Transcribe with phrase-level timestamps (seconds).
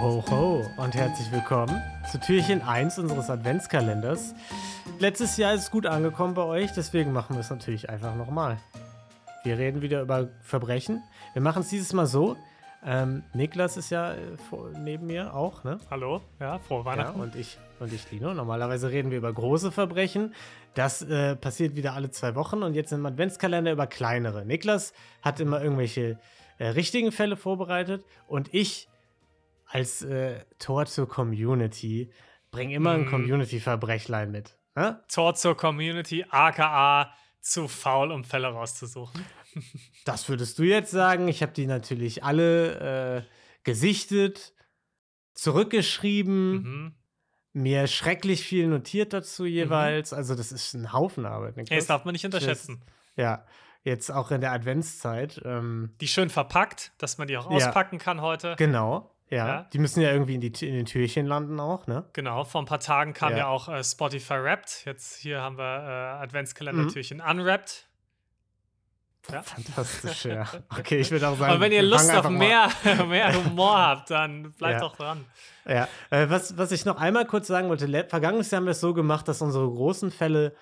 [0.00, 4.34] ho, ho und herzlich willkommen zu Türchen 1 unseres Adventskalenders.
[4.98, 8.58] Letztes Jahr ist es gut angekommen bei euch, deswegen machen wir es natürlich einfach nochmal.
[9.44, 11.02] Wir reden wieder über Verbrechen.
[11.34, 12.38] Wir machen es dieses Mal so.
[12.82, 15.78] Ähm, Niklas ist ja äh, vor, neben mir auch, ne?
[15.90, 17.18] Hallo, ja, frohe Weihnachten.
[17.18, 18.32] Ja, und ich und ich, Lino.
[18.32, 20.34] Normalerweise reden wir über große Verbrechen.
[20.72, 24.46] Das äh, passiert wieder alle zwei Wochen und jetzt im Adventskalender über kleinere.
[24.46, 26.18] Niklas hat immer irgendwelche
[26.56, 28.88] äh, richtigen Fälle vorbereitet und ich
[29.70, 32.12] als äh, Tor zur Community
[32.50, 33.10] bringe immer ein Mhm.
[33.10, 34.56] Community-Verbrechlein mit.
[34.74, 35.02] Ne?
[35.08, 39.24] Tor zur Community, aka zu faul, um Fälle rauszusuchen.
[40.04, 41.26] Das würdest du jetzt sagen.
[41.26, 43.22] Ich habe die natürlich alle äh,
[43.64, 44.54] gesichtet,
[45.34, 46.94] zurückgeschrieben, Mhm.
[47.52, 50.12] mir schrecklich viel notiert dazu jeweils.
[50.12, 51.56] Also das ist ein Haufen Arbeit.
[51.56, 51.78] Hey, Niklas.
[51.80, 52.80] das darf man nicht unterschätzen.
[53.16, 53.44] Ja,
[53.82, 55.40] jetzt auch in der Adventszeit.
[55.44, 57.56] Ähm, Die schön verpackt, dass man die auch Ja.
[57.56, 58.54] auspacken kann heute.
[58.56, 59.46] genau, ja.
[59.46, 59.62] Ja.
[59.72, 62.04] Die müssen ja irgendwie in, die, in den Türchen landen auch, ne?
[62.12, 63.38] Genau, vor ein paar Tagen kam Ja.
[63.38, 64.84] ja, auch äh, Spotify Wrapped.
[64.84, 67.86] Jetzt hier haben wir äh, Adventskalender-Türchen Unwrapped.
[69.30, 69.42] Ja.
[69.44, 70.46] Fantastisch, ja.
[70.78, 71.52] Okay, ich würde auch sagen.
[71.52, 72.68] Aber wenn ihr Lust auf mehr,
[73.06, 74.80] mehr Humor habt, dann bleibt Ja.
[74.80, 75.24] doch dran.
[75.66, 78.80] Ja, äh, was, was ich noch einmal kurz sagen wollte, vergangenes Jahr haben wir es
[78.80, 80.56] so gemacht, dass unsere großen Fälle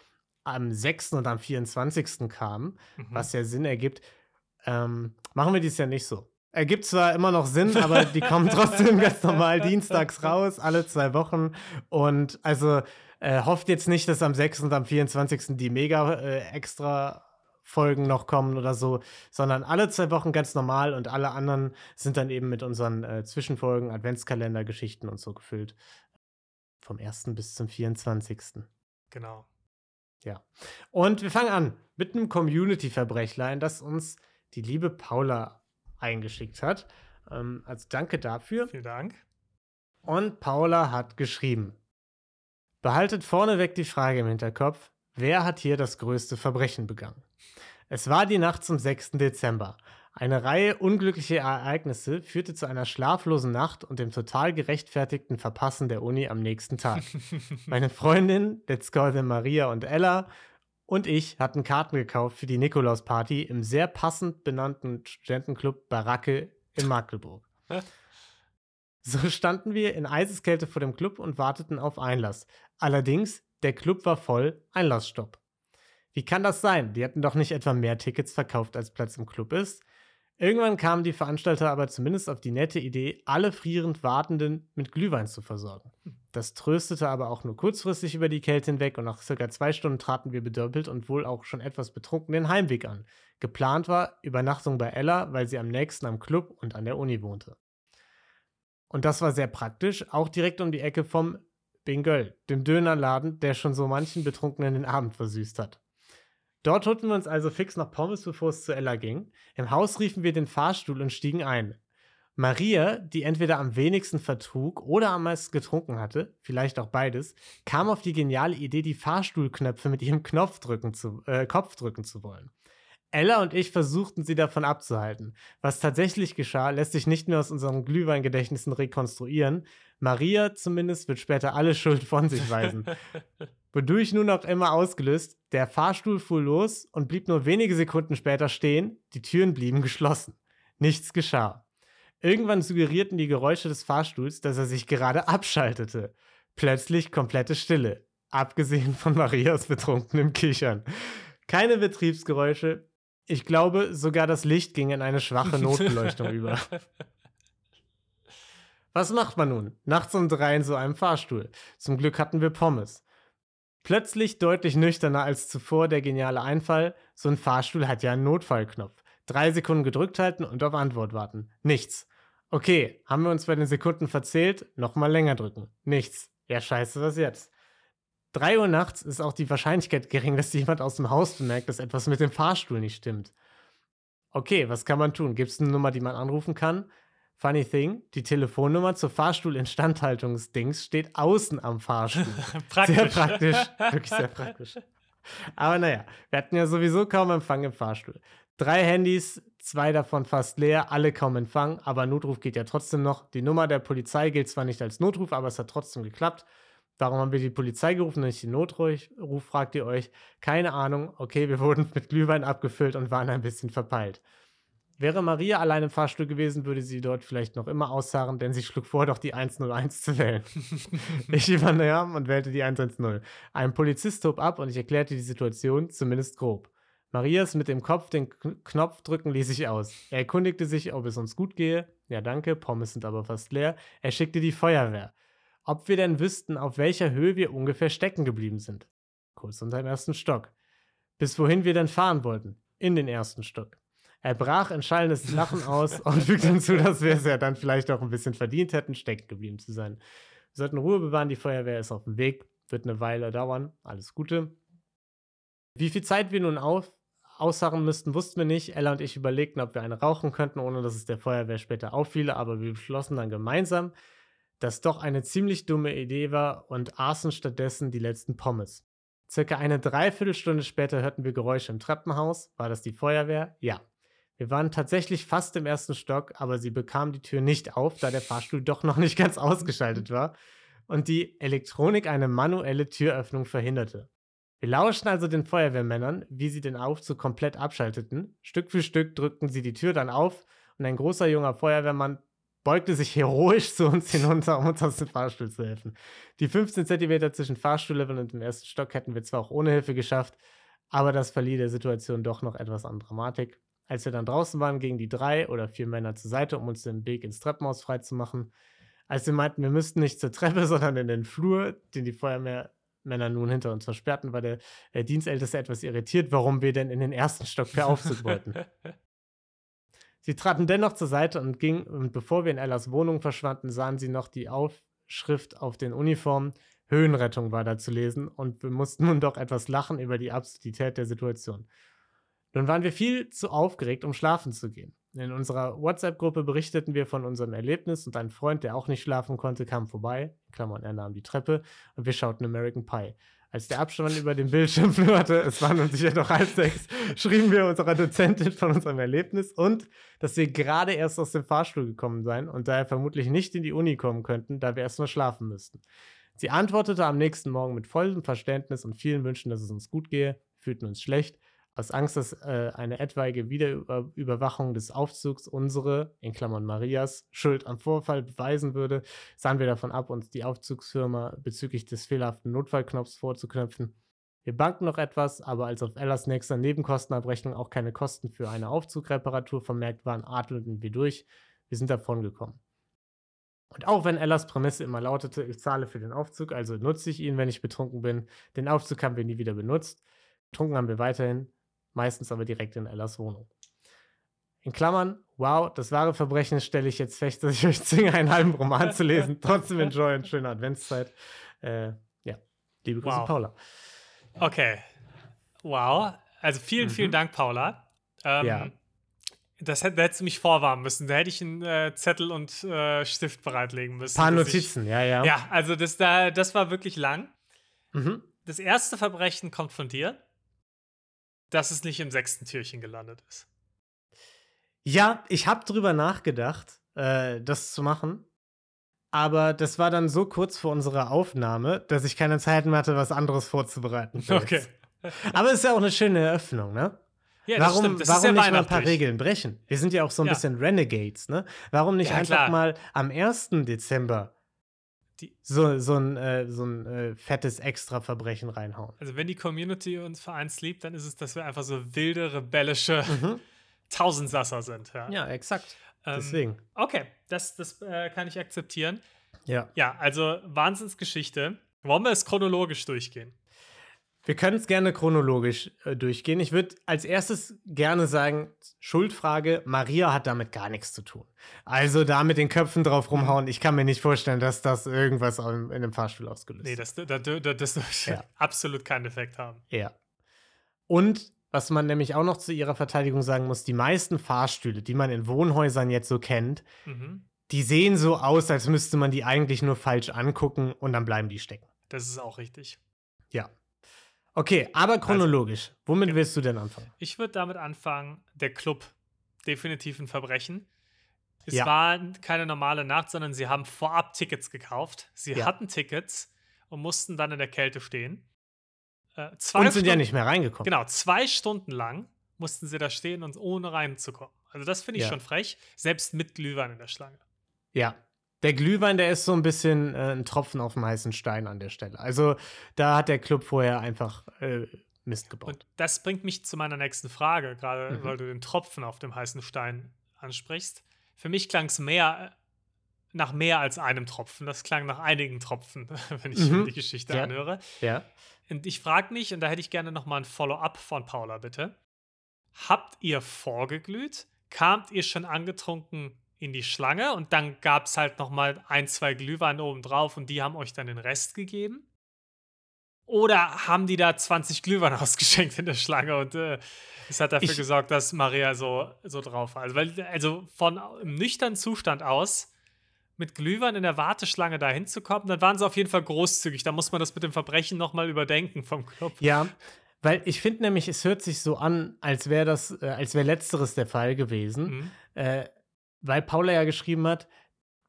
[0.44, 1.12] am 6.
[1.14, 2.28] und am 24.
[2.28, 3.06] kamen, Mhm.
[3.10, 4.00] was ja Sinn ergibt.
[4.66, 6.28] Ähm, machen wir dies Jahr nicht so.
[6.52, 11.12] Ergibt zwar immer noch Sinn, aber die kommen trotzdem ganz normal dienstags raus, alle zwei
[11.12, 11.52] Wochen.
[11.88, 12.82] Und also
[13.20, 14.60] äh, hofft jetzt nicht, dass am 6.
[14.60, 15.56] und am 24.
[15.56, 17.24] die mega äh, extra
[17.62, 22.16] Folgen noch kommen oder so, sondern alle zwei Wochen ganz normal und alle anderen sind
[22.16, 25.74] dann eben mit unseren äh, Zwischenfolgen, Adventskalender, Geschichten und so gefüllt.
[26.80, 27.24] Vom 1.
[27.34, 28.64] bis zum 24.
[29.10, 29.46] Genau.
[30.24, 30.42] Ja.
[30.90, 34.16] Und wir fangen an mit einem Community-Verbrechlein, das uns
[34.54, 35.60] die liebe Paula
[35.98, 36.86] eingeschickt hat.
[37.30, 38.68] Ähm, also danke dafür.
[38.68, 39.14] Vielen Dank.
[40.02, 41.74] Und Paula hat geschrieben:
[42.82, 47.22] Behaltet vorneweg die Frage im Hinterkopf, wer hat hier das größte Verbrechen begangen?
[47.88, 49.12] Es war die Nacht zum 6.
[49.12, 49.76] Dezember.
[50.12, 56.02] Eine Reihe unglücklicher Ereignisse führte zu einer schlaflosen Nacht und dem total gerechtfertigten Verpassen der
[56.02, 57.02] Uni am nächsten Tag.
[57.66, 60.26] Meine Freundin, Let's Call them Maria und Ella
[60.88, 66.88] und ich hatten Karten gekauft für die Nikolausparty im sehr passend benannten Studentenclub Baracke in
[66.88, 67.46] Magdeburg.
[69.00, 72.46] So standen wir in Eiseskälte vor dem Club und warteten auf Einlass.
[72.78, 75.38] Allerdings, der Club war voll, Einlassstopp.
[76.12, 76.92] Wie kann das sein?
[76.92, 79.82] Die hatten doch nicht etwa mehr Tickets verkauft, als Platz im Club ist.
[80.36, 85.26] Irgendwann kamen die Veranstalter aber zumindest auf die nette Idee, alle frierend Wartenden mit Glühwein
[85.26, 85.90] zu versorgen.
[86.32, 89.98] Das tröstete aber auch nur kurzfristig über die Kälte hinweg und nach circa zwei Stunden
[89.98, 93.06] traten wir bedörpelt und wohl auch schon etwas betrunken den Heimweg an.
[93.40, 97.22] Geplant war Übernachtung bei Ella, weil sie am nächsten am Club und an der Uni
[97.22, 97.56] wohnte.
[98.88, 101.38] Und das war sehr praktisch, auch direkt um die Ecke vom
[101.84, 105.80] Bingöl, dem Dönerladen, der schon so manchen Betrunkenen den Abend versüßt hat.
[106.62, 109.30] Dort holten wir uns also fix noch Pommes, bevor es zu Ella ging.
[109.54, 111.80] Im Haus riefen wir den Fahrstuhl und stiegen ein.
[112.40, 117.34] Maria, die entweder am wenigsten vertrug oder am meisten getrunken hatte, vielleicht auch beides,
[117.64, 122.04] kam auf die geniale Idee, die Fahrstuhlknöpfe mit ihrem Knopf drücken zu, äh, Kopf drücken
[122.04, 122.52] zu wollen.
[123.10, 125.34] Ella und ich versuchten sie davon abzuhalten.
[125.62, 129.66] Was tatsächlich geschah, lässt sich nicht mehr aus unseren Glühweingedächtnissen rekonstruieren.
[129.98, 132.84] Maria zumindest wird später alle Schuld von sich weisen.
[133.72, 138.48] Wodurch nun auch immer ausgelöst, der Fahrstuhl fuhr los und blieb nur wenige Sekunden später
[138.48, 140.34] stehen, die Türen blieben geschlossen.
[140.78, 141.64] Nichts geschah.
[142.20, 146.14] Irgendwann suggerierten die Geräusche des Fahrstuhls, dass er sich gerade abschaltete.
[146.56, 150.84] Plötzlich komplette Stille, abgesehen von Marias betrunkenem Kichern.
[151.46, 152.88] Keine Betriebsgeräusche.
[153.26, 156.58] Ich glaube, sogar das Licht ging in eine schwache Notbeleuchtung über.
[158.92, 159.76] Was macht man nun?
[159.84, 161.50] Nachts um drei in so einem Fahrstuhl.
[161.78, 163.04] Zum Glück hatten wir Pommes.
[163.84, 169.02] Plötzlich deutlich nüchterner als zuvor der geniale Einfall, so ein Fahrstuhl hat ja einen Notfallknopf.
[169.28, 171.50] Drei Sekunden gedrückt halten und auf Antwort warten.
[171.62, 172.08] Nichts.
[172.50, 174.66] Okay, haben wir uns bei den Sekunden verzählt?
[174.76, 175.68] Nochmal länger drücken.
[175.84, 176.30] Nichts.
[176.48, 177.52] Ja, scheiße, was jetzt?
[178.32, 181.78] 3 Uhr nachts ist auch die Wahrscheinlichkeit gering, dass jemand aus dem Haus bemerkt, dass
[181.78, 183.34] etwas mit dem Fahrstuhl nicht stimmt.
[184.30, 185.34] Okay, was kann man tun?
[185.34, 186.90] Gibt es eine Nummer, die man anrufen kann?
[187.36, 192.24] Funny thing, die Telefonnummer zur Fahrstuhl-Instandhaltungsdings steht außen am Fahrstuhl.
[192.70, 192.96] praktisch.
[192.96, 193.56] Sehr praktisch.
[193.78, 194.78] Wirklich sehr praktisch.
[195.54, 198.20] Aber naja, wir hatten ja sowieso kaum Empfang im Fahrstuhl.
[198.58, 203.30] Drei Handys, zwei davon fast leer, alle kaum Empfang, aber Notruf geht ja trotzdem noch.
[203.30, 206.44] Die Nummer der Polizei gilt zwar nicht als Notruf, aber es hat trotzdem geklappt.
[206.96, 208.98] Darum haben wir die Polizei gerufen und nicht den Notruf,
[209.48, 210.10] fragt ihr euch.
[210.40, 211.14] Keine Ahnung.
[211.18, 214.20] Okay, wir wurden mit Glühwein abgefüllt und waren ein bisschen verpeilt.
[215.00, 218.64] Wäre Maria allein im Fahrstuhl gewesen, würde sie dort vielleicht noch immer ausharren, denn sie
[218.64, 220.42] schlug vor, doch die 101 zu wählen.
[221.30, 223.20] ich übernahm und wählte die 110.
[223.52, 226.68] Ein Polizist hob ab und ich erklärte die Situation, zumindest grob.
[227.10, 228.28] Marias mit dem Kopf den
[228.64, 229.94] Knopf drücken ließ ich aus.
[230.10, 231.88] Er erkundigte sich, ob es uns gut gehe.
[232.08, 233.76] Ja, danke, Pommes sind aber fast leer.
[234.02, 235.14] Er schickte die Feuerwehr.
[235.64, 238.86] Ob wir denn wüssten, auf welcher Höhe wir ungefähr stecken geblieben sind.
[239.34, 240.52] Kurz unter dem ersten Stock.
[241.18, 242.60] Bis wohin wir denn fahren wollten.
[242.78, 243.78] In den ersten Stock.
[244.20, 247.90] Er brach in schallendes Lachen aus und fügte hinzu, dass wir es ja dann vielleicht
[247.90, 249.96] auch ein bisschen verdient hätten, stecken geblieben zu sein.
[249.96, 253.72] Wir sollten Ruhe bewahren, die Feuerwehr ist auf dem Weg, wird eine Weile dauern.
[253.82, 254.54] Alles Gute.
[255.74, 256.92] Wie viel Zeit wir nun auf,
[257.40, 258.76] ausharren müssten, wussten wir nicht.
[258.76, 261.94] Ella und ich überlegten, ob wir eine rauchen könnten, ohne dass es der Feuerwehr später
[261.94, 263.92] auffiele, aber wir beschlossen dann gemeinsam,
[264.58, 268.84] dass doch eine ziemlich dumme Idee war und aßen stattdessen die letzten Pommes.
[269.30, 272.50] Circa eine Dreiviertelstunde später hörten wir Geräusche im Treppenhaus.
[272.56, 273.56] War das die Feuerwehr?
[273.60, 273.80] Ja.
[274.38, 278.10] Wir waren tatsächlich fast im ersten Stock, aber sie bekam die Tür nicht auf, da
[278.10, 280.34] der Fahrstuhl doch noch nicht ganz ausgeschaltet war
[280.86, 284.08] und die Elektronik eine manuelle Türöffnung verhinderte.
[284.60, 288.36] Wir lauschten also den Feuerwehrmännern, wie sie den Aufzug komplett abschalteten.
[288.42, 290.46] Stück für Stück drückten sie die Tür dann auf
[290.78, 292.18] und ein großer junger Feuerwehrmann
[292.64, 295.94] beugte sich heroisch zu uns hinunter, um uns aus dem Fahrstuhl zu helfen.
[296.40, 299.94] Die 15 Zentimeter zwischen Fahrstuhllevel und dem ersten Stock hätten wir zwar auch ohne Hilfe
[299.94, 300.36] geschafft,
[300.90, 303.60] aber das verlieh der Situation doch noch etwas an Dramatik.
[303.86, 306.82] Als wir dann draußen waren, gingen die drei oder vier Männer zur Seite, um uns
[306.82, 308.52] den Weg ins Treppenhaus freizumachen.
[309.06, 312.74] Als wir meinten, wir müssten nicht zur Treppe, sondern in den Flur, den die Feuerwehr
[313.08, 314.58] Männer nun hinter uns versperrten, war der
[314.92, 318.54] äh, Dienstälteste etwas irritiert, warum wir denn in den ersten Stock per Aufzug wollten.
[320.20, 323.98] Sie traten dennoch zur Seite und gingen, und bevor wir in Ellas Wohnung verschwanden, sahen
[323.98, 326.52] sie noch die Aufschrift auf den Uniformen.
[326.88, 330.98] Höhenrettung war da zu lesen und wir mussten nun doch etwas lachen über die Absurdität
[330.98, 331.66] der Situation.
[332.52, 334.97] Nun waren wir viel zu aufgeregt, um schlafen zu gehen.
[335.14, 339.36] In unserer WhatsApp-Gruppe berichteten wir von unserem Erlebnis und ein Freund, der auch nicht schlafen
[339.36, 340.34] konnte, kam vorbei.
[340.52, 341.62] Klammern, er nahm die Treppe
[341.96, 343.14] und wir schauten American Pie.
[343.50, 347.50] Als der Abstand über den Bildschirm flimmerte, es waren nun sicher noch halb sechs, schrieben
[347.50, 349.88] wir unserer Dozentin von unserem Erlebnis und,
[350.18, 353.72] dass wir gerade erst aus dem Fahrstuhl gekommen seien und daher vermutlich nicht in die
[353.72, 355.80] Uni kommen könnten, da wir erst mal schlafen müssten.
[356.36, 360.10] Sie antwortete am nächsten Morgen mit vollem Verständnis und vielen Wünschen, dass es uns gut
[360.10, 361.38] gehe, fühlten uns schlecht
[361.78, 367.78] aus Angst, dass äh, eine etwaige Wiederüberwachung des Aufzugs unsere, in Klammern Marias, Schuld am
[367.78, 369.02] Vorfall beweisen würde,
[369.36, 373.94] sahen wir davon ab, uns die Aufzugsfirma bezüglich des fehlerhaften Notfallknopfs vorzuknöpfen.
[374.42, 378.70] Wir banken noch etwas, aber als auf Ellas nächster Nebenkostenabrechnung auch keine Kosten für eine
[378.70, 381.26] Aufzugreparatur vermerkt waren, atmeten wir durch.
[381.68, 382.58] Wir sind davon gekommen.
[383.68, 387.20] Und auch wenn Ellas Prämisse immer lautete, ich zahle für den Aufzug, also nutze ich
[387.20, 388.26] ihn, wenn ich betrunken bin,
[388.56, 390.02] den Aufzug haben wir nie wieder benutzt.
[390.50, 391.52] Betrunken haben wir weiterhin,
[391.94, 393.48] meistens aber direkt in Ellas Wohnung.
[394.62, 398.30] In Klammern, wow, das wahre Verbrechen stelle ich jetzt fest, dass ich euch zwinge, einen
[398.30, 399.40] halben Roman zu lesen.
[399.42, 401.12] Trotzdem enjoy und schöne Adventszeit.
[401.60, 401.92] Äh,
[402.24, 402.38] ja,
[402.84, 403.26] liebe Grüße, Wow.
[403.26, 403.54] Paula.
[404.34, 404.78] Okay.
[405.62, 406.14] Wow.
[406.40, 407.12] Also vielen, vielen Mhm.
[407.12, 407.88] Dank, Paula.
[408.24, 408.66] Ähm, Ja.
[409.60, 411.08] Das hätt, da hättest du mich vorwarnen müssen.
[411.08, 414.16] Da hätte ich einen äh, Zettel und äh, Stift bereitlegen müssen.
[414.20, 415.24] Ein paar dass ich- Notizen, ja, ja.
[415.24, 417.28] Ja, also das, da, das war wirklich lang.
[417.92, 418.22] Mhm.
[418.44, 420.16] Das erste Verbrechen kommt von dir,
[421.50, 423.46] dass es nicht im sechsten Türchen gelandet ist.
[424.84, 428.24] Ja, ich habe drüber nachgedacht, äh, das zu machen.
[429.10, 432.94] Aber das war dann so kurz vor unserer Aufnahme, dass ich keine Zeit mehr hatte,
[432.96, 434.22] was anderes vorzubereiten.
[434.28, 434.62] Okay.
[435.32, 436.98] Aber es ist ja auch eine schöne Eröffnung, ne?
[437.46, 438.00] Ja, warum stimmt.
[438.02, 438.80] Das warum ist ja nicht mal ein paar.
[438.84, 439.58] Regeln brechen?
[439.66, 440.34] Wir sind ja auch so ein Ja.
[440.34, 441.46] bisschen Renegades, ne?
[441.70, 442.50] Warum nicht Ja, einfach klar.
[442.50, 443.64] mal am 1.
[443.64, 444.34] Dezember
[445.20, 448.92] Die- so, so ein, äh, so ein äh, fettes Extra-Verbrechen reinhauen?
[449.00, 452.32] Also wenn die Community uns vereins liebt, dann ist es, dass wir einfach so wilde,
[452.32, 453.40] rebellische Mhm.
[453.90, 454.92] Tausendsasser sind.
[454.94, 455.76] Ja, Ja, exakt.
[456.06, 456.56] Ähm, Deswegen.
[456.74, 459.00] Okay, das, das äh, kann ich akzeptieren.
[459.44, 459.68] Ja.
[459.74, 461.58] Ja, also Wahnsinnsgeschichte.
[461.82, 463.32] Wollen wir es chronologisch durchgehen?
[464.28, 466.38] Wir können es gerne chronologisch äh, durchgehen.
[466.38, 471.24] Ich würde als erstes gerne sagen, Schuldfrage, Maria hat damit gar nichts zu tun.
[471.64, 475.38] Also da mit den Köpfen drauf rumhauen, ich kann mir nicht vorstellen, dass das irgendwas
[475.38, 476.78] in, in dem Fahrstuhl ausgelöst Nee, hat.
[476.80, 478.24] das, das, das, das dürfte Ja.
[478.36, 479.62] absolut keinen Effekt haben.
[479.70, 479.92] Ja.
[480.86, 484.92] Und was man nämlich auch noch zu ihrer Verteidigung sagen muss, die meisten Fahrstühle, die
[484.94, 487.24] man in Wohnhäusern jetzt so kennt, Mhm.
[487.50, 491.30] die sehen so aus, als müsste man die eigentlich nur falsch angucken und dann bleiben
[491.30, 491.66] die stecken.
[491.88, 492.78] Das ist auch richtig.
[493.32, 493.48] Ja.
[494.38, 495.72] Okay, aber chronologisch.
[495.84, 496.14] Womit ja.
[496.14, 496.90] willst du denn anfangen?
[496.98, 498.84] Ich würde damit anfangen, der Club.
[499.46, 500.68] Definitiv ein Verbrechen.
[501.46, 501.66] Es Ja.
[501.66, 505.10] war keine normale Nacht, sondern sie haben vorab Tickets gekauft.
[505.14, 505.44] Sie Ja.
[505.46, 506.30] hatten Tickets
[506.68, 508.28] und mussten dann in der Kälte stehen.
[509.16, 510.64] Äh, Und sind ja Stunden- nicht mehr reingekommen.
[510.64, 514.32] Genau, zwei Stunden lang mussten sie da stehen und ohne reinzukommen.
[514.50, 515.10] Also das finde ich Ja.
[515.10, 517.18] schon frech, selbst mit Glühwein in der Schlange.
[517.72, 517.96] Ja.
[518.42, 521.58] Der Glühwein, der ist so ein bisschen äh, ein Tropfen auf dem heißen Stein an
[521.58, 521.98] der Stelle.
[521.98, 522.36] Also
[522.76, 524.66] da hat der Club vorher einfach äh,
[525.04, 525.48] Mist gebaut.
[525.48, 528.04] Und das bringt mich zu meiner nächsten Frage, gerade Mhm.
[528.04, 530.84] weil du den Tropfen auf dem heißen Stein ansprichst.
[531.16, 532.34] Für mich klang es mehr
[533.12, 534.46] nach mehr als einem Tropfen.
[534.46, 535.88] Das klang nach einigen Tropfen,
[536.22, 536.66] wenn ich Mhm.
[536.66, 537.22] die Geschichte Ja.
[537.24, 537.58] anhöre.
[537.80, 538.04] ja.
[538.50, 541.36] Und ich frage mich, und da hätte ich gerne noch mal ein Follow-up von Paula,
[541.38, 541.74] bitte.
[542.68, 544.26] Habt ihr vorgeglüht?
[544.50, 548.86] Kamt ihr schon angetrunken in die Schlange und dann gab es halt noch mal ein,
[548.86, 551.82] zwei Glühwein oben drauf und die haben euch dann den Rest gegeben?
[553.06, 556.58] Oder haben die da 20 Glühwein ausgeschenkt in der Schlange und äh,
[557.08, 559.62] es hat dafür Ich- gesorgt, dass Maria so, so drauf war?
[559.62, 562.52] Also, weil, also von im nüchternen Zustand aus
[563.16, 566.62] mit Glühwein in der Warteschlange da hinzukommen, dann waren sie auf jeden Fall großzügig.
[566.62, 569.12] Da muss man das mit dem Verbrechen noch mal überdenken vom Club.
[569.18, 569.48] Ja,
[570.02, 573.24] weil ich finde nämlich, es hört sich so an, als wäre das, äh, als wäre
[573.26, 574.70] letzteres der Fall gewesen.
[574.70, 574.90] Mhm.
[575.14, 575.48] Äh,
[576.00, 577.28] weil Paula ja geschrieben hat,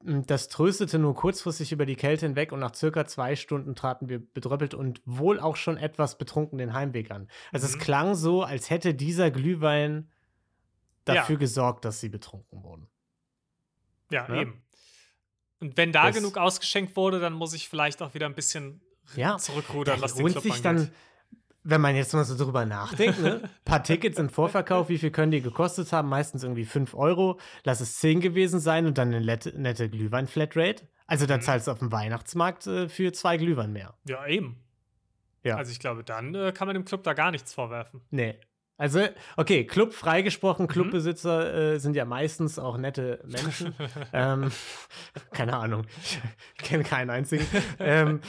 [0.05, 4.09] m, das tröstete nur kurzfristig über die Kälte hinweg und nach circa zwei Stunden traten
[4.09, 7.29] wir bedröppelt und wohl auch schon etwas betrunken den Heimweg an.
[7.51, 7.79] Also es Mhm.
[7.79, 10.09] klang so, als hätte dieser Glühwein
[11.07, 11.15] Ja.
[11.15, 12.87] dafür gesorgt, dass sie betrunken wurden.
[14.11, 14.41] Ja, Ne?
[14.41, 14.63] eben.
[15.59, 18.81] Und wenn da Das- genug ausgeschenkt wurde, dann muss ich vielleicht auch wieder ein bisschen
[19.15, 20.65] Ja, zurückrudern, was den Club sich angeht.
[20.65, 20.91] dann,
[21.69, 23.41] wenn man jetzt mal so drüber nachdenkt, ne?
[23.43, 26.09] Ein paar Tickets im Vorverkauf, wie viel können die gekostet haben?
[26.09, 27.39] Meistens irgendwie 5 Euro.
[27.63, 30.87] Lass es 10 gewesen sein und dann eine nette, nette Glühwein-Flatrate.
[31.07, 31.43] Also dann Mhm.
[31.43, 33.93] zahlst du auf dem Weihnachtsmarkt äh, für zwei Glühwein mehr.
[34.07, 34.63] Ja, eben.
[35.43, 35.55] Ja.
[35.57, 38.01] Also ich glaube, dann äh, kann man dem Club da gar nichts vorwerfen.
[38.11, 38.39] Nee.
[38.77, 39.01] Also,
[39.35, 40.69] okay, Club freigesprochen, Mhm.
[40.69, 43.73] Clubbesitzer äh, sind ja meistens auch nette Menschen.
[44.13, 44.51] ähm,
[45.31, 45.85] keine Ahnung,
[46.57, 47.45] ich kenne keinen einzigen.
[47.79, 48.21] ähm,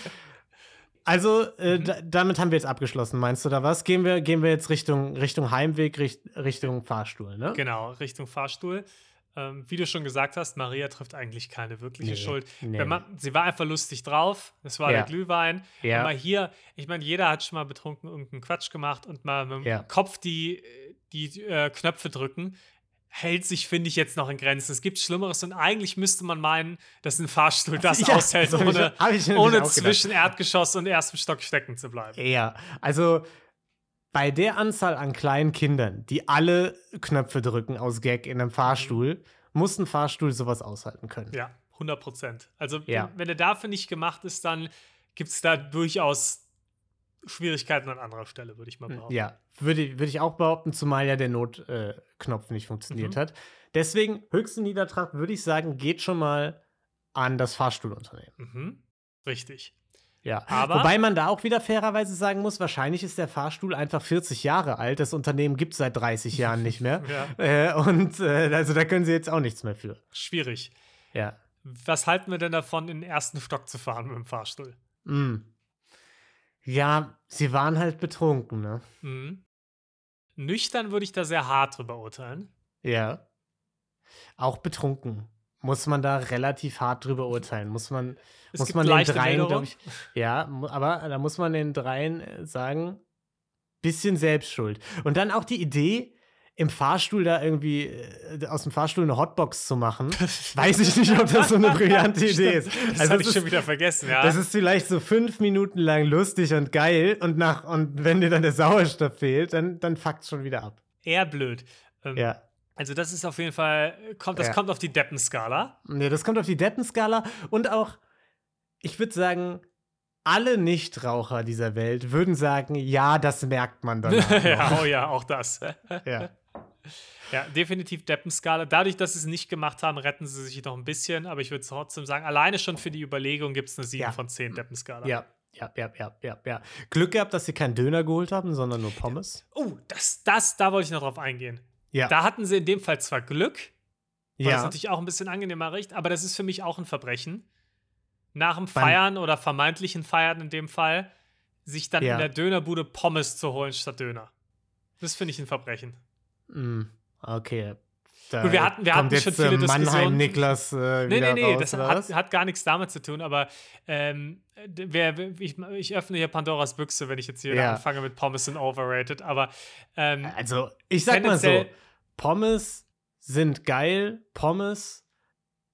[1.05, 1.85] also, äh, Mhm.
[1.85, 3.85] da, damit haben wir jetzt abgeschlossen, meinst du da was?
[3.85, 7.53] Gehen wir, gehen wir jetzt Richtung, Richtung Heimweg, Richt, Richtung Fahrstuhl, ne?
[7.57, 8.85] Genau, Richtung Fahrstuhl.
[9.37, 12.47] Ähm, wie du schon gesagt hast, Maria trifft eigentlich keine wirkliche Nee, Schuld.
[12.63, 12.79] nee.
[12.79, 14.55] Wenn man, sie war einfach lustig drauf.
[14.65, 14.99] Das war Ja.
[14.99, 15.63] der Glühwein.
[15.83, 16.01] Ja.
[16.01, 19.59] Aber hier, ich meine, jeder hat schon mal betrunken irgendeinen Quatsch gemacht und mal mit
[19.59, 19.85] dem Ja.
[19.85, 20.61] Kopf die,
[21.13, 22.57] die äh, Knöpfe drücken.
[23.13, 24.71] Hält sich, finde ich, jetzt noch in Grenzen.
[24.71, 28.59] Es gibt Schlimmeres und eigentlich müsste man meinen, dass ein Fahrstuhl das Ja, aushält, so
[28.61, 32.21] ich- ohne, ich ohne zwischen Erdgeschoss und erstem Stock stecken zu bleiben.
[32.25, 33.25] Ja, also
[34.13, 39.23] bei der Anzahl an kleinen Kindern, die alle Knöpfe drücken aus Gag in einem Fahrstuhl,
[39.53, 41.33] muss ein Fahrstuhl sowas aushalten können.
[41.35, 42.51] Ja, 100 Prozent.
[42.59, 43.11] Also, Ja.
[43.13, 44.69] wenn, wenn er dafür nicht gemacht ist, dann
[45.17, 46.47] gibt es da durchaus
[47.27, 49.13] Schwierigkeiten an anderer Stelle, würde ich mal behaupten.
[49.15, 53.21] Ja, würde, würde ich auch behaupten, zumal ja der Notknopf äh, nicht funktioniert Mhm.
[53.21, 53.35] hat.
[53.75, 56.63] Deswegen, höchsten Niedertrag, würde ich sagen, geht schon mal
[57.13, 58.33] an das Fahrstuhlunternehmen.
[58.37, 58.83] Mhm.
[59.27, 59.77] Richtig.
[60.23, 60.45] Ja.
[60.49, 64.43] Aber- Wobei man da auch wieder fairerweise sagen muss, wahrscheinlich ist der Fahrstuhl einfach 40
[64.45, 65.01] Jahre alt.
[65.01, 67.03] Das Unternehmen gibt es seit 30 Jahren nicht mehr.
[67.39, 69.97] Ja, Äh, und äh, also da können sie jetzt auch nichts mehr für.
[70.13, 70.73] schwierig.
[71.13, 71.39] Ja.
[71.63, 74.75] Was halten wir denn davon, in den ersten Stock zu fahren mit dem Fahrstuhl?
[75.05, 75.37] Mm.
[76.71, 78.81] Ja, sie waren halt betrunken, ne?
[79.01, 79.45] Mhm.
[80.37, 82.53] Nüchtern würde ich da sehr hart drüber urteilen.
[82.83, 83.29] Ja.
[84.37, 85.29] Auch betrunken.
[85.63, 87.69] Muss man da relativ hart drüber urteilen.
[87.69, 88.17] Muss man,
[88.53, 89.77] Es muss man den dreien, glaube ich.
[90.15, 93.01] Ja, aber da muss man den dreien äh, sagen,
[93.83, 94.79] bisschen Selbstschuld.
[95.05, 96.15] Und dann auch die Idee,
[96.61, 100.11] im Fahrstuhl da irgendwie äh, aus dem Fahrstuhl eine Hotbox zu machen.
[100.55, 102.69] Weiß ich nicht, ob das so eine brillante Idee ist.
[102.91, 104.23] Das Also es ich schon ist, wieder vergessen, ja.
[104.23, 108.29] das ist vielleicht so fünf Minuten lang lustig und geil und nach und wenn dir
[108.31, 110.83] dann der Sauerstoff fehlt, dann, dann fuckt's schon wieder ab.
[111.03, 111.65] eher blöd.
[112.05, 112.43] Ähm, Ja.
[112.77, 114.53] Also, das ist auf jeden Fall, kommt, das Ja.
[114.55, 115.81] kommt auf die Deppenskala.
[115.87, 117.99] Nee, das kommt auf die Deppenskala und auch,
[118.81, 119.61] ich würde sagen,
[120.25, 124.15] alle Nichtraucher dieser Welt würden sagen, ja, das merkt man dann.
[124.45, 125.61] ja, oh ja, auch das.
[126.07, 126.31] ja.
[127.33, 128.65] Ja, definitiv Deppenskala.
[128.67, 131.51] Dadurch, dass sie es nicht gemacht haben, retten sie sich noch ein bisschen, aber ich
[131.51, 134.13] würde trotzdem sagen, alleine schon für die Überlegung gibt es eine 7 Ja.
[134.13, 135.07] von 10 Deppenskala.
[135.07, 136.63] Ja, ja, ja, ja, ja, ja.
[136.91, 139.47] Glück gehabt, dass sie keinen Döner geholt haben, sondern nur Pommes.
[139.55, 141.61] Oh, das, das, da wollte ich noch drauf eingehen.
[141.93, 142.09] Ja.
[142.09, 143.59] Da hatten sie in dem Fall zwar Glück,
[144.39, 144.63] was ja.
[144.63, 147.49] natürlich auch ein bisschen angenehmer riecht, aber das ist für mich auch ein Verbrechen.
[148.33, 151.11] Nach dem Beim- Feiern oder vermeintlichen Feiern in dem Fall,
[151.65, 152.13] sich dann Ja.
[152.15, 154.31] in der Dönerbude Pommes zu holen statt Döner.
[155.01, 155.97] Das finde ich ein Verbrechen.
[156.55, 156.83] Mm,
[157.23, 157.75] okay.
[158.31, 160.17] Da Gut, wir hatten- wir hatten schon viele äh, Mannheim Diskussionen.
[160.17, 163.49] Niklas äh, Nee, nee, nee, raus, das hat, hat gar nichts damit zu tun, aber
[163.89, 167.73] ähm, wer, ich, ich öffne hier Pandoras Büchse, wenn ich jetzt hier Ja.
[167.73, 169.49] anfange mit Pommes sind overrated, aber
[169.97, 171.65] ähm, Also, ich sag mal so,
[172.17, 172.87] Pommes
[173.19, 174.23] sind geil.
[174.35, 175.05] Pommes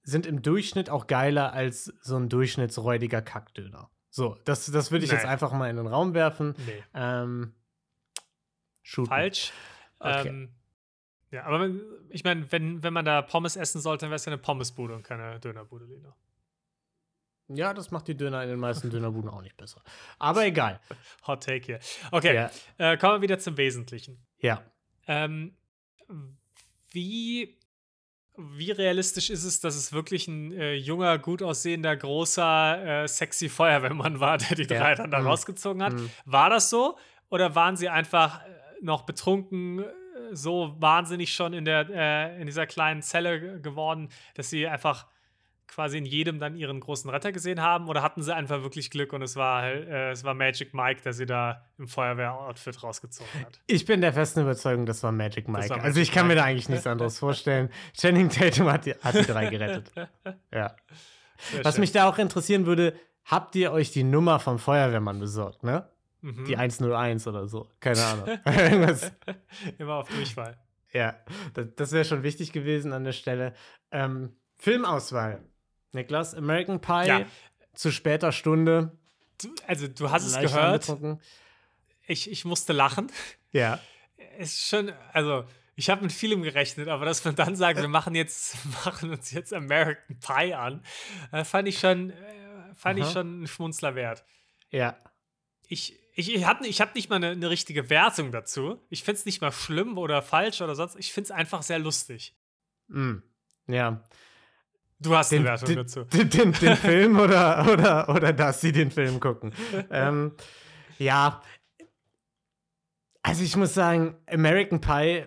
[0.01, 3.91] sind im Durchschnitt auch geiler als so ein durchschnittsräudiger Kackdöner.
[4.09, 5.17] So, das, das würde ich Nee.
[5.17, 6.55] jetzt einfach mal in den Raum werfen.
[6.65, 7.53] nee, Ähm,
[8.83, 9.51] falsch.
[9.99, 10.27] Okay.
[10.29, 10.49] Ähm,
[11.31, 11.69] ja, aber
[12.09, 14.95] ich meine, wenn, wenn man da Pommes essen sollte, dann wäre es ja eine Pommesbude
[14.95, 16.15] und keine Dönerbude, Lino.
[17.49, 19.81] Ja, das macht die Döner in den meisten Dönerbuden auch nicht besser.
[20.19, 20.79] Aber egal.
[21.27, 21.79] Hot Take hier.
[22.11, 22.51] Okay, Ja.
[22.77, 24.25] äh, kommen wir wieder zum Wesentlichen.
[24.39, 24.63] Ja.
[25.07, 25.55] Ähm,
[26.91, 27.57] wie,
[28.37, 33.49] wie realistisch ist es, dass es wirklich ein äh, junger, gut aussehender, großer, äh, sexy
[33.49, 34.79] Feuerwehrmann war, der die Ja.
[34.79, 35.27] drei dann da Mhm.
[35.27, 35.93] rausgezogen hat?
[35.93, 36.09] Mhm.
[36.25, 36.97] War das so?
[37.29, 38.49] Oder waren sie einfach äh,
[38.81, 39.83] noch betrunken,
[40.33, 45.07] so wahnsinnig schon in, der, äh, in dieser kleinen Zelle ge- geworden, dass sie einfach
[45.67, 47.89] quasi in jedem dann ihren großen Retter gesehen haben?
[47.89, 51.01] Oder hatten sie einfach wirklich Glück und es war, halt, äh, es war Magic Mike,
[51.01, 53.59] der sie da im Feuerwehr-Outfit rausgezogen hat?
[53.67, 55.69] Ich bin der festen Überzeugung, das war Magic Mike.
[55.69, 56.41] war also Magic ich kann mir Mike.
[56.41, 57.69] da eigentlich nichts anderes vorstellen.
[57.99, 59.91] Channing Tatum hat die, hat die drei gerettet.
[60.53, 60.75] Ja.
[61.51, 61.81] Sehr Was schön.
[61.81, 62.93] mich da auch interessieren würde,
[63.25, 65.87] habt ihr euch die Nummer vom Feuerwehrmann besorgt, ne?
[66.21, 66.45] Mhm.
[66.45, 67.69] Die 101 oder so.
[67.79, 68.27] Keine Ahnung.
[69.77, 70.57] Immer auf Durchfall.
[70.93, 71.15] Ja,
[71.53, 73.53] das, das wäre schon wichtig gewesen an der Stelle.
[73.91, 75.43] Ähm, Filmauswahl.
[75.93, 77.25] Niklas, American Pie Ja.
[77.73, 78.97] zu später Stunde.
[79.41, 80.91] Du, also, du hast es gehört.
[82.07, 83.11] Ich, ich musste lachen.
[83.51, 83.79] Ja.
[84.37, 85.45] Es ist schon, also,
[85.75, 89.31] ich habe mit vielem gerechnet, aber dass man dann sagt, wir machen jetzt, machen uns
[89.31, 90.83] jetzt American Pie an,
[91.31, 92.15] äh, fand ich schon, äh,
[92.75, 94.23] fand ich schon einen Schmunzler wert.
[94.71, 94.97] Ja.
[95.67, 98.81] Ich, ich, ich habe ich hab nicht mal eine, eine richtige Wertung dazu.
[98.89, 100.95] Ich finde es nicht mal schlimm oder falsch oder sonst.
[100.97, 102.35] Ich finde es einfach sehr lustig.
[102.87, 103.17] Mm.
[103.67, 104.03] Ja.
[104.99, 106.03] Du hast Den, eine Wertung den, dazu.
[106.05, 109.53] den, den, den Film oder, oder, oder dass sie den Film gucken.
[109.91, 110.33] ähm,
[110.97, 111.43] ja.
[113.21, 115.25] Also ich muss sagen, American Pie.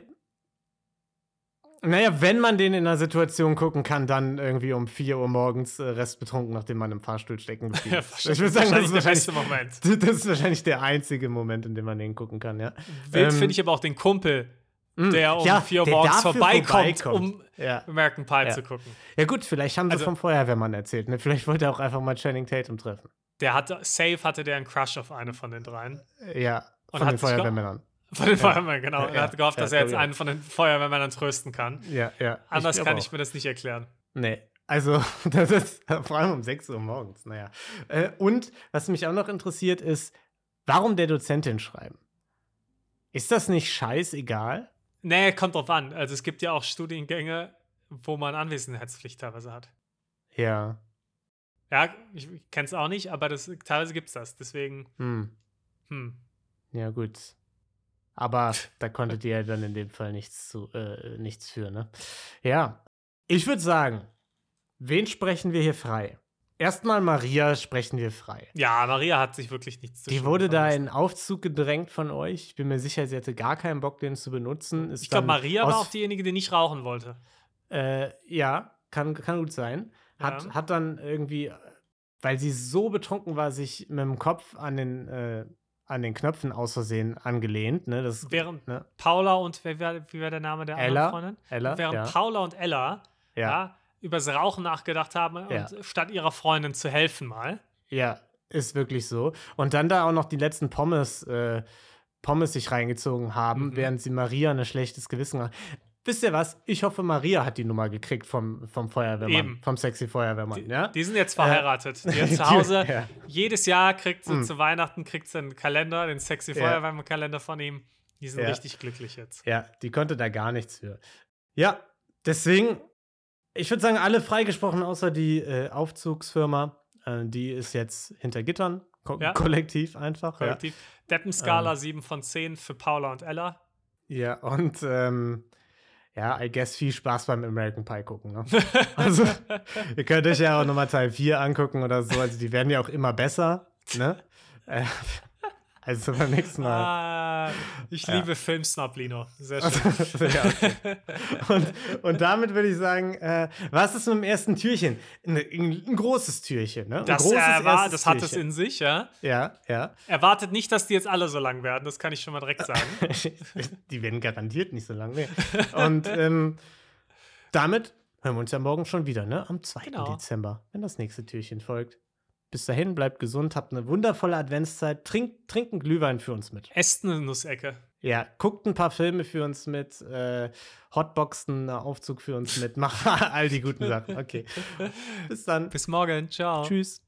[1.82, 5.78] Naja, wenn man den in einer Situation gucken kann, dann irgendwie um 4 Uhr morgens
[5.78, 8.28] äh, restbetrunken, nachdem man im Fahrstuhl stecken geblieben Ja, ist.
[8.28, 9.80] ich würde sagen, das ist, der wahrscheinlich, beste Moment.
[10.02, 12.72] das ist wahrscheinlich der einzige Moment, in dem man den gucken kann, ja.
[13.10, 14.50] Wild Ähm, finde ich aber auch den Kumpel,
[14.96, 16.66] Mm, der um ja, 4 Uhr der morgens vorbeikommt,
[17.00, 17.14] vorbeikommt.
[17.34, 17.84] um Ja.
[17.86, 18.50] American Pie Ja.
[18.50, 18.84] zu gucken.
[19.16, 21.08] ja, gut, vielleicht haben sie Also- vom Feuerwehrmann erzählt.
[21.08, 21.18] Ne?
[21.20, 23.08] Vielleicht wollte er auch einfach mal Channing Tatum treffen.
[23.40, 26.02] Der hatte, safe hatte der einen Crush auf eine von den dreien.
[26.34, 27.80] Ja, von den Feuerwehrmännern.
[28.12, 28.42] Von den Ja.
[28.42, 29.02] Feuerwehrmännern, genau.
[29.02, 31.80] Ja, er hat gehofft, ja, dass er jetzt ich einen von den Feuerwehrmännern trösten kann.
[31.88, 32.38] Ja, ja.
[32.48, 33.00] Anders glaub kann auch.
[33.00, 33.86] ich mir das nicht erklären.
[34.14, 34.42] Nee.
[34.66, 37.50] Also, das ist vor allem um 6 Uhr morgens, naja.
[37.88, 40.14] Äh, und was mich auch noch interessiert ist,
[40.66, 41.98] warum der Dozentin schreiben?
[43.12, 44.70] Ist das nicht scheißegal?
[45.02, 45.92] Nee, kommt drauf an.
[45.92, 47.54] Also es gibt ja auch Studiengänge,
[47.88, 49.68] wo man Anwesenheitspflicht teilweise hat.
[50.36, 50.78] Ja.
[51.72, 54.36] Ja, ich kenne es auch nicht, aber das, teilweise gibt es das.
[54.36, 55.30] Deswegen, Hm.
[55.88, 56.16] hm.
[56.72, 57.18] Ja, gut.
[58.20, 61.88] Aber da konntet ihr ja dann in dem Fall nichts zu, äh, nichts für, ne?
[62.42, 62.84] Ja.
[63.28, 64.06] Ich würde sagen,
[64.78, 66.18] wen sprechen wir hier frei?
[66.58, 68.46] Erstmal Maria sprechen wir frei.
[68.52, 72.48] Ja, Maria hat sich wirklich nichts zu Die wurde da in Aufzug gedrängt von euch.
[72.48, 74.90] Ich bin mir sicher, sie hatte gar keinen Bock, den zu benutzen.
[74.90, 77.16] Ist Ich glaube, Maria war auch diejenige, die nicht rauchen wollte.
[77.70, 79.94] Äh, ja, kann, kann gut sein.
[80.18, 80.50] Hat, Ja.
[80.54, 81.50] hat dann irgendwie,
[82.20, 85.46] weil sie so betrunken war, sich mit dem Kopf an den, äh,
[85.90, 87.88] an den Knöpfen aus Versehen angelehnt.
[87.88, 88.02] Ne?
[88.02, 88.84] Das, Während ne?
[88.96, 91.06] Paula und, wer, wer, wie war der Name der Ella.
[91.08, 91.36] anderen Freundin?
[91.50, 92.04] Ella, Während ja.
[92.04, 93.02] Paula und Ella
[93.36, 93.76] Ja, ja.
[94.00, 97.58] übers Rauchen nachgedacht haben und statt ihrer Freundin zu helfen mal.
[97.88, 98.18] ja,
[98.52, 99.32] ist wirklich so.
[99.56, 101.62] Und dann da auch noch die letzten Pommes, äh,
[102.20, 103.76] Pommes sich reingezogen haben, Mhm.
[103.76, 105.52] während sie Maria ein schlechtes Gewissen hat.
[106.04, 106.58] Wisst ihr was?
[106.64, 109.60] Ich hoffe, Maria hat die Nummer gekriegt vom, vom Feuerwehrmann, Eben.
[109.62, 110.88] vom sexy Feuerwehrmann, ja?
[110.88, 112.02] Die sind jetzt verheiratet.
[112.04, 113.06] Die hat zu Hause, ja.
[113.30, 114.44] Jedes Jahr kriegt sie Mm.
[114.44, 116.62] zu Weihnachten kriegt sie einen Kalender, den sexy Ja.
[116.62, 117.84] Feuerwehrmann-Kalender von ihm.
[118.20, 118.48] Die sind Ja.
[118.50, 119.46] richtig glücklich jetzt.
[119.46, 120.98] Ja, die konnte da gar nichts für.
[121.54, 121.80] Ja,
[122.26, 122.78] deswegen,
[123.54, 126.76] ich würde sagen, alle freigesprochen, außer die äh, Aufzugsfirma.
[127.06, 129.32] Äh, die ist jetzt hinter Gittern, ko Ja.
[129.32, 130.36] kollektiv einfach.
[130.38, 130.74] Kollektiv.
[131.08, 131.76] Deppenskala Ähm.
[131.76, 133.60] 7 von 10 für Paula und Ella.
[134.08, 135.44] Ja, ja und ähm,
[136.20, 138.32] ja, I guess viel Spaß beim American Pie gucken.
[138.32, 138.44] Ne?
[138.96, 139.24] Also,
[139.96, 142.20] ihr könnt euch ja auch nochmal Teil 4 angucken oder so.
[142.20, 143.68] Also, die werden ja auch immer besser.
[143.96, 144.16] Ne?
[145.82, 147.48] Äh, also, beim nächsten Mal.
[147.48, 147.52] Ah,
[147.90, 148.14] ich Ja.
[148.16, 149.26] liebe Filmsnob, Lino.
[149.38, 150.30] Sehr schön.
[150.30, 150.96] ja, okay.
[151.48, 151.66] und,
[152.02, 154.98] und damit würde ich sagen, äh, was ist mit dem ersten Türchen?
[155.26, 157.00] Ein, ein, großes Türchen, ne?
[157.00, 158.48] Ein Das, großes äh, war, das hat es Türchen.
[158.48, 159.08] in sich, ja.
[159.22, 159.94] Ja, ja.
[160.06, 162.66] Erwartet nicht, dass die jetzt alle so lang werden, das kann ich schon mal direkt
[162.66, 162.80] sagen.
[163.90, 165.12] Die werden garantiert nicht so lang.
[165.12, 165.28] Nee.
[165.72, 166.56] Und ähm,
[167.52, 169.48] damit hören wir uns ja morgen schon wieder, ne?
[169.48, 169.84] Am 2.
[169.86, 170.12] Genau.
[170.12, 171.98] Dezember, wenn das nächste Türchen folgt.
[172.50, 176.68] Bis dahin, bleibt gesund, habt eine wundervolle Adventszeit, trinkt, trinkt einen Glühwein für uns mit.
[176.74, 177.76] Esst eine Nussecke.
[178.00, 180.50] Ja, guckt ein paar Filme für uns mit, äh,
[180.94, 184.16] Hotboxen, einen Aufzug für uns mit, macht all die guten Sachen.
[184.16, 184.44] Okay.
[185.28, 185.68] Bis dann.
[185.70, 186.30] Bis morgen.
[186.30, 186.64] Ciao.
[186.64, 187.00] Tschüss.